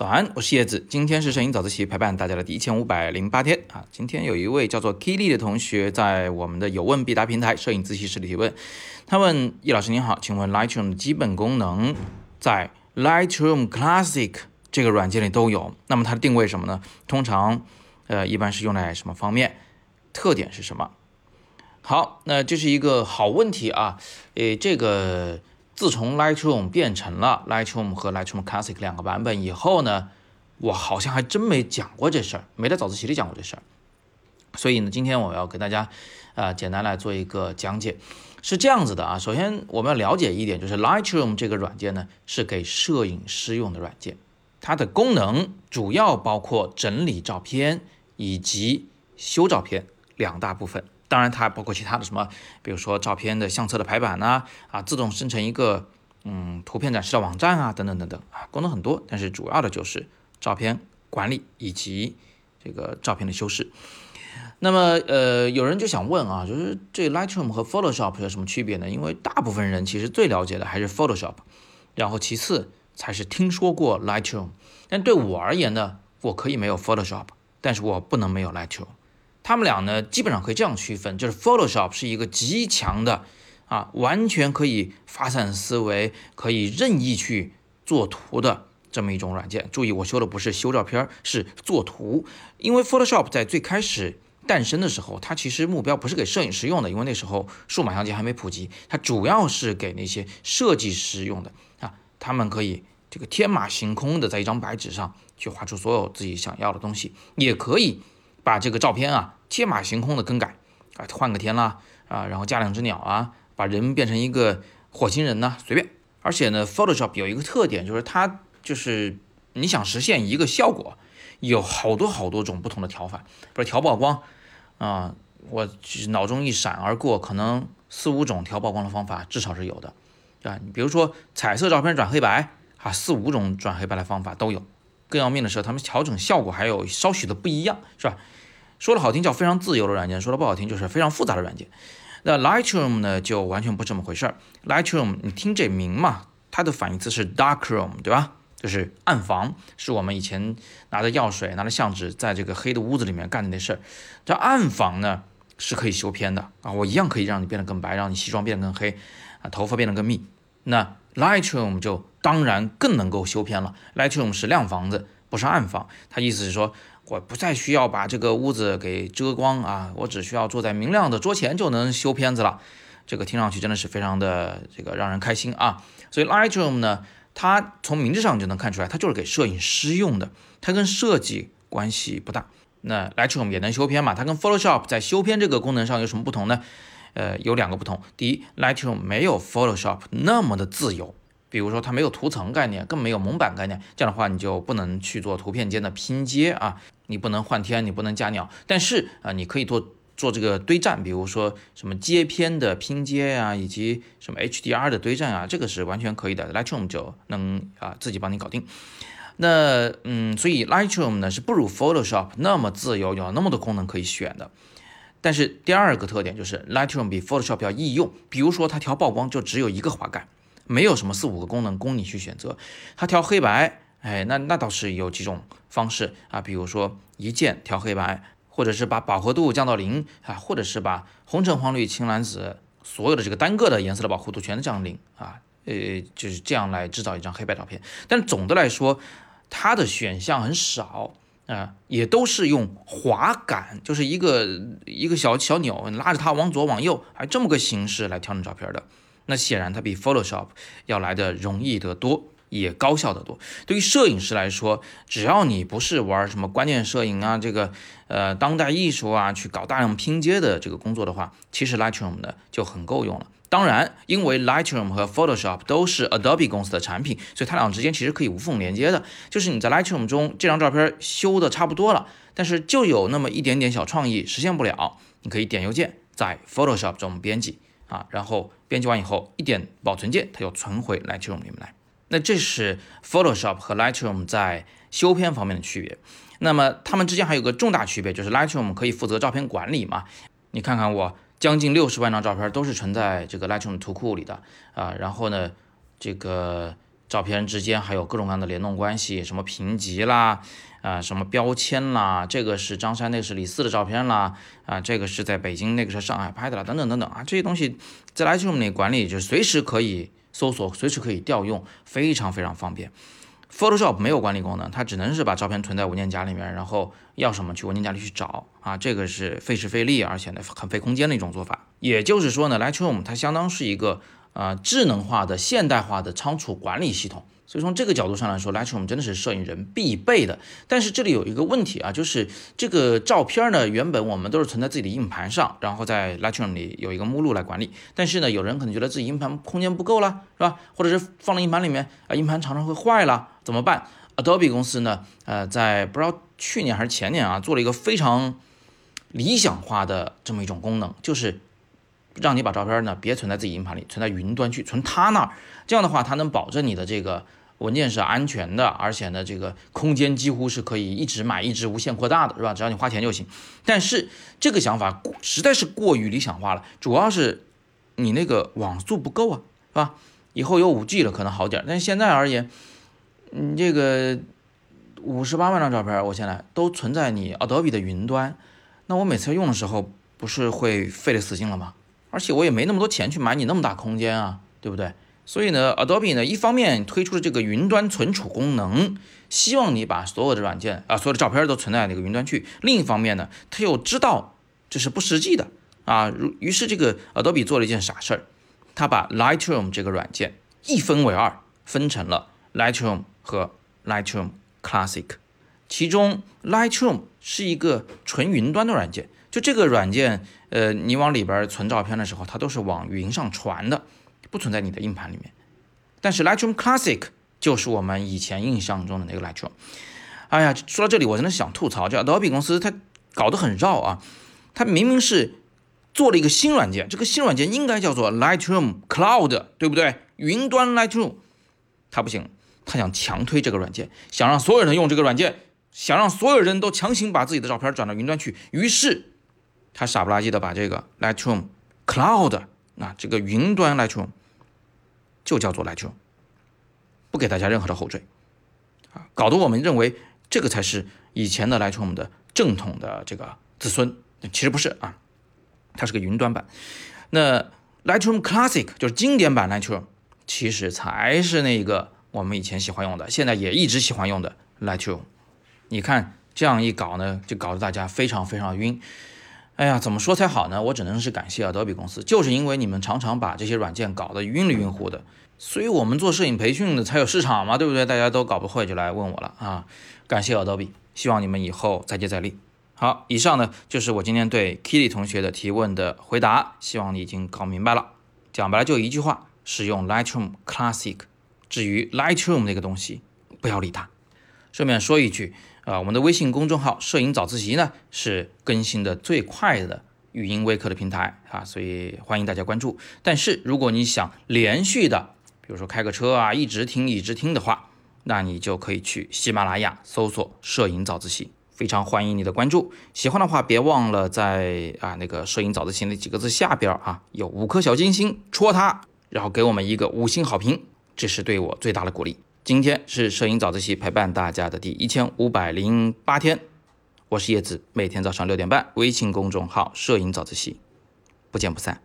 [0.00, 0.86] 早安，我是叶子。
[0.88, 3.84] 今天是摄影早自习陪伴大家的第一千五百零八天啊。
[3.92, 8.54] 今天有一位叫做 Kili 的同学在我们的有问必答平台摄影自习室里提问。
[9.06, 11.94] 他问叶老师您好，请问 Lightroom 的基本功能
[12.38, 14.34] 在 Lightroom Classic
[14.72, 16.80] 这个软件里都有，那么它的定位什么呢？
[17.06, 17.66] 通常
[18.06, 19.58] 呃一般是用在什么方面？
[20.14, 20.92] 特点是什么？
[21.82, 23.98] 好，那这是一个好问题啊。
[24.36, 25.40] 诶，这个。
[25.80, 30.10] 自从 Lightroom 变成了 Lightroom 和 Lightroom Classic 两个版本以后呢，
[30.58, 33.62] 我好像还真没讲过这事儿，没在早自习里讲过这事儿。
[34.58, 35.88] 所以呢，今天我要给大家
[36.34, 37.96] 啊简单来做一个讲解。
[38.42, 44.18] 是这样子的啊，首先我们要了解一点，就是 Lightroom 这个软件呢是给摄影师用的软件，
[44.60, 47.80] 它的功能主要包括整理照片
[48.16, 50.84] 以及修照片两大部分。
[51.10, 52.28] 当然，它包括其他的什么，
[52.62, 55.88] 比如说照片的相册的排版呐，啊，自动生成一个
[56.24, 60.08] 嗯图片展示的网站啊，等等等等啊，功能很多，但是主要的就是
[60.40, 60.78] 照片
[61.10, 62.16] 管理以及
[62.62, 63.72] 这个照片的修饰。
[64.60, 68.88] 那么，呃，有人就想问啊，就是这 Lightroom 和 Photoshop 有什么区别呢？
[68.88, 71.34] 因为大部分人其实最了解的还是 Photoshop，
[71.96, 74.50] 然后其次才是听说过 Lightroom。
[74.88, 77.26] 但对我而言呢，我可以没有 Photoshop，
[77.60, 78.86] 但是我不能没有 Lightroom。
[79.42, 83.24] 他们俩呢，基本上可以这样区分，就是 Photoshop 是一个极强的
[83.66, 87.54] 啊，完全可以发散思维，可以任意去
[87.86, 89.68] 做图的这么一种软件。
[89.72, 92.26] 注意，我修的不是修照片，是做图。
[92.58, 101.94] 因为 Photoshop 在最开始诞生的时候，它其实目标不是给摄影师用的，因为那时候数码相机还没普及，它主要是给那些设计师用的啊。
[102.18, 108.02] 他们可以这个天马行空的在一张白纸上去画出所有自己想要的东西，也可以。
[108.42, 110.56] 把这个照片啊天马行空的更改
[110.96, 115.88] 啊，换个天啦啊，然后加两只鸟啊，把人变成一个火星人呢，随便。
[116.22, 119.16] 而且呢，Photoshop 有一个特点，就是它就是
[119.54, 120.98] 你想实现一个效果，
[121.40, 123.24] 有好多好多种不同的调法。
[123.54, 124.22] 不是调曝光
[124.78, 125.14] 啊，
[125.48, 125.68] 我
[126.08, 129.94] 脑中一闪而过，可能四五种调曝光的方法至少是有的，
[130.42, 130.58] 对吧？
[130.62, 134.62] 你比如说彩色照片转黑白啊，四五种转黑白的方法都有。
[135.08, 138.16] 更要命的是，他们调整效果还有稍许的不一样，是吧？
[138.80, 141.68] 说的好听叫非常自由的软件，说的不好听就是非常复杂的软件。
[142.22, 144.34] 那 Lightroom 呢，就完全不是这么回事儿。
[144.66, 148.32] Lightroom，你听这名嘛，它的反义词是 Darkroom，对吧？
[148.56, 150.56] 就是暗房，是我们以前
[150.90, 153.80] 拿着药水、拿着相纸，在这个黑的屋子里面干的那事儿。
[154.24, 155.22] 这暗房呢，
[155.56, 158.98] 是可以修片的啊，我一样可以让你变得更白，让你西装变得更黑，
[159.42, 160.26] 啊，头发变得更密。
[160.64, 163.74] 那 Lightroom 就当然更能够修片了。
[163.94, 165.88] Lightroom 是亮房子，不是暗房。
[166.10, 166.74] 它意思是说，
[167.10, 172.60] 我不再需要把这个屋子给遮光啊，我只需要坐在明亮的桌前就能修片子了。
[173.04, 175.82] 这个听上去真的是非常的这个让人开心啊。
[176.12, 177.04] 所以 Lightroom 呢，
[177.34, 182.46] 它从名字上就能看出来，它就是给摄影师用的，它跟设计关系不大。
[182.82, 184.14] 那 Lightroom 也能修片嘛？
[184.14, 186.62] 它跟 Photoshop 在修片这个功能上有什么不同呢？
[187.14, 188.00] 呃，有两个不同。
[188.16, 191.12] 第一，Lightroom 没有 Photoshop 那么的自由，
[191.50, 193.82] 比如说它没有图层概念，更没有蒙版概念。
[193.96, 198.48] 这样的话，你就不能去做图片间的拼接啊，你不能换天，你不能加鸟。
[198.66, 206.52] 但是啊，你可以做做这个堆栈，比如说什么接片的拼接啊，以及什么 HDR 的堆栈啊，这个是完全可以的。
[206.54, 208.66] Lightroom 就能啊自己帮你搞定。
[209.36, 214.50] 那嗯，所以 Lightroom 呢是不如 Photoshop 那么自由，有那么多功能可以选的。
[215.22, 220.28] 但是第二个特点就是 Lightroom 比 Photoshop 要易用，比如说它调曝光就只有一个滑杆，
[220.66, 222.56] 没有什么四五个功能供你去选择。
[222.96, 237.80] 它调黑白，哎，那那倒是有几种方式啊，比如说一键调黑白，或者是把饱和度降到零啊，或者是把红橙黄绿青蓝紫所有的这个单个的颜色的饱和度全都降零啊，呃，就是这样来制造一张黑白照片。
[238.08, 239.00] 但总的来说，
[239.48, 241.14] 它的选项很少。
[241.46, 244.46] 啊，也都是用滑杆，就是一个
[244.86, 248.84] 一个小小钮，拉着它往左往右，还这么个形式来调整照片的。
[249.30, 250.48] 那显然它比 Photoshop
[250.84, 253.38] 要来的容易得多，也高效得多。
[253.64, 257.72] 对于摄影师来说，只要你不是玩什么关键摄影啊，这个
[258.08, 263.26] 呃当代艺术啊，去搞大量拼接的这个工作的话，其实 Lightroom 呢就很够用了。
[263.48, 269.02] 当然，因为 Lightroom 和 Photoshop 都是 Adobe 公司的产品，所以它俩之间其实可以无缝连接的。
[269.28, 277.58] 就是你在 Lightroom 中这张照片修的差不多了，但是就有那么一点点小创意实现不了，你可以点右键在 Photoshop 中编辑
[277.90, 281.74] 啊，然后编辑完以后一点保存键，它就存回 Lightroom 里面来。
[282.08, 285.98] 那这是 Photoshop 和 Lightroom 在修片方面的区别。
[286.38, 290.04] 那么它们之间还有个重大区别，就是 Lightroom 可以负责照片管理嘛？
[290.52, 291.16] 你看看我。
[291.40, 294.42] 将近六十万张照片都是存在这个 Lightroom 图库里的
[294.74, 295.50] 啊，然后呢，
[295.98, 296.76] 这个
[297.10, 300.40] 照片之间还有各种各样的联动关系，什么评级啦，
[300.80, 304.34] 啊，什么标签啦，这个是张三，那个是李四的照片啦，
[304.64, 307.76] 啊，这个是在北京，那个是上海拍的啦，等等等等啊，这些东西
[308.14, 312.92] 在 Lightroom 里管理就是随时可以搜索，随时可以调用，非常非常方便。
[313.52, 321.66] Photoshop 没有管理功能，它只能是把照片存在文件夹里面，然后要什么去文件夹里去找啊，这个是费时费力，而且呢很费空间的一种做法。
[321.80, 324.00] 也就是说呢，Lightroom 它相当是一个
[324.32, 327.24] 呃智能化的现代化的仓储管理系统。
[327.46, 330.38] 所以从这个角度上来说，Lightroom 真的是摄影人必备的。
[330.68, 337.72] 但是这里有一个问题啊，就是这个照片呢，原本我们都是存在自己的硬盘上，然后在 Lightroom 里有一个目录来管理。
[337.92, 340.60] 但是呢，有人可能觉得自己硬盘空间不够了，是吧？
[340.76, 343.84] 或者是放了硬盘里面啊，硬盘常常会坏了，怎么办
[344.14, 348.36] ？Adobe 公司呢，呃，在不知道去年还是前年啊，做了一个非常
[349.08, 351.40] 理想化的这么一种功能，就是
[352.14, 355.30] 让你把照片呢别存在自己硬盘里，存在云端去，存他那儿。
[355.66, 357.24] 这样的话，它能保证你的这个。
[357.60, 362.54] 文件是安全的，而且呢，这个空间几乎是可以一直买一直无限扩大的，是吧？
[362.54, 363.26] 只要你花钱就行。
[363.66, 364.08] 但是
[364.40, 367.42] 这个想法实在是过于理想化了，主要是
[367.96, 369.94] 你那个网速不够啊，是吧？
[370.32, 372.48] 以后有五 G 了可能好点，但现在而言，
[373.32, 374.18] 你这个
[375.02, 378.38] 五十八万张照片，我现在都存在你 Adobe 的云端，
[378.86, 381.74] 那我每次用的时候不是会费了死劲了吗？
[382.10, 384.92] 而且我也没那么多钱去买你那么大空间啊，对不对？
[385.26, 388.96] 所以呢，Adobe 呢，一方面推出了这个云端存储功能，
[389.28, 394.34] 希望你把所有的软件啊，所有的照片都存在那个云端去；另一方面呢，他又知道
[394.68, 395.46] 这是不实际的
[395.84, 398.22] 啊，于是这个 Adobe 做了一件傻事儿，
[398.74, 400.34] 他把 Lightroom 这个软件
[400.66, 403.52] 一分为二，分成了 Lightroom 和
[403.86, 404.30] Lightroom
[404.62, 405.06] Classic，
[405.68, 413.82] 其中 Lightroom 是一个纯云端的软件，就这个软件，呃，你往里边存照片的时候，它都是往云上传的。
[414.30, 415.32] 不存在你的硬盘里面，
[416.00, 417.02] 但是 Lightroom Classic
[417.40, 419.50] 就是我们以前印象中的那个 Lightroom。
[420.28, 422.72] 哎呀，说到这里，我真的想吐槽，这 Adobe 公司它
[423.12, 424.00] 搞得很绕啊。
[424.54, 425.34] 它明明是
[425.92, 429.96] 做了一个新软件，这个新软件应该叫做 Lightroom Cloud，对不对？
[430.14, 431.14] 云端 Lightroom，
[431.90, 432.30] 它不行，
[432.64, 435.40] 它想强推这个软件，想让所有人用这个软件，
[435.72, 438.36] 想让所有人都强行把自己的照片转到云端去。
[438.52, 439.09] 于是，
[439.80, 441.44] 他傻不拉几的把这个 Lightroom
[441.86, 442.42] Cloud，
[442.74, 444.08] 那这个云端 Lightroom。
[445.24, 445.92] 就叫做 Lightroom，
[447.10, 448.02] 不给大家任何的后缀，
[448.92, 449.94] 啊，搞得我们认为
[450.28, 453.96] 这个才是以前的 Lightroom 的正统的这个子孙，
[454.32, 454.98] 其实不是啊，
[455.74, 456.46] 它是个云端版。
[457.10, 457.50] 那
[457.84, 459.84] Lightroom Classic 就是经典版 Lightroom，
[460.26, 465.00] 其实才是那个我们以前喜欢用的，现在也一直喜欢用的 Lightroom。
[465.68, 468.80] 你看这样一搞呢，就搞得大家非常非常晕。
[469.60, 470.62] 哎呀，怎么说才好呢？
[470.62, 475.04] 我只能是感谢 Adobe 公司，就是因为你们常常把这些软件搞得晕里晕乎的，
[475.36, 477.84] 所以我们做摄影培训的才有市场嘛，对不对？
[477.84, 479.66] 大家都搞不会就来问我了啊！
[480.06, 482.38] 感谢 Adobe，希望你们以后再接再厉。
[482.72, 487.88] 好，以上呢就是我今天对 Kitty 同学的提问的回答，希望你已经搞明白了。
[488.32, 490.96] 讲白了就一句话：使用 Lightroom Classic。
[491.50, 493.02] 至于 Lightroom 那个东西，
[493.42, 493.90] 不要理它。
[494.52, 495.34] 顺便说一句。
[495.70, 502.76] 啊，我们的微信公众号“摄影早自习”呢是更新的最快的语音微课的平台啊，所以欢迎大家关注。
[503.04, 507.70] 但是如果你想连续的，比如说开个车啊，一直听一直听的话，
[508.02, 512.72] 那你就可以去喜马拉雅搜索“摄影早自习”，非常欢迎你的关注。
[512.92, 520.64] 喜欢的话，别忘了在啊那个“摄影早自习”那几个字下边啊有五颗小金星，戳它，然后给我们一个五星好评，
[520.96, 522.16] 这是对我最大的鼓励。
[522.42, 526.40] 今天是摄影早自习陪伴大家的第一千五百零八天，
[527.10, 530.58] 我是叶子，每天早上六点半，微信公众号“摄影早自习”，
[531.30, 531.82] 不见不散。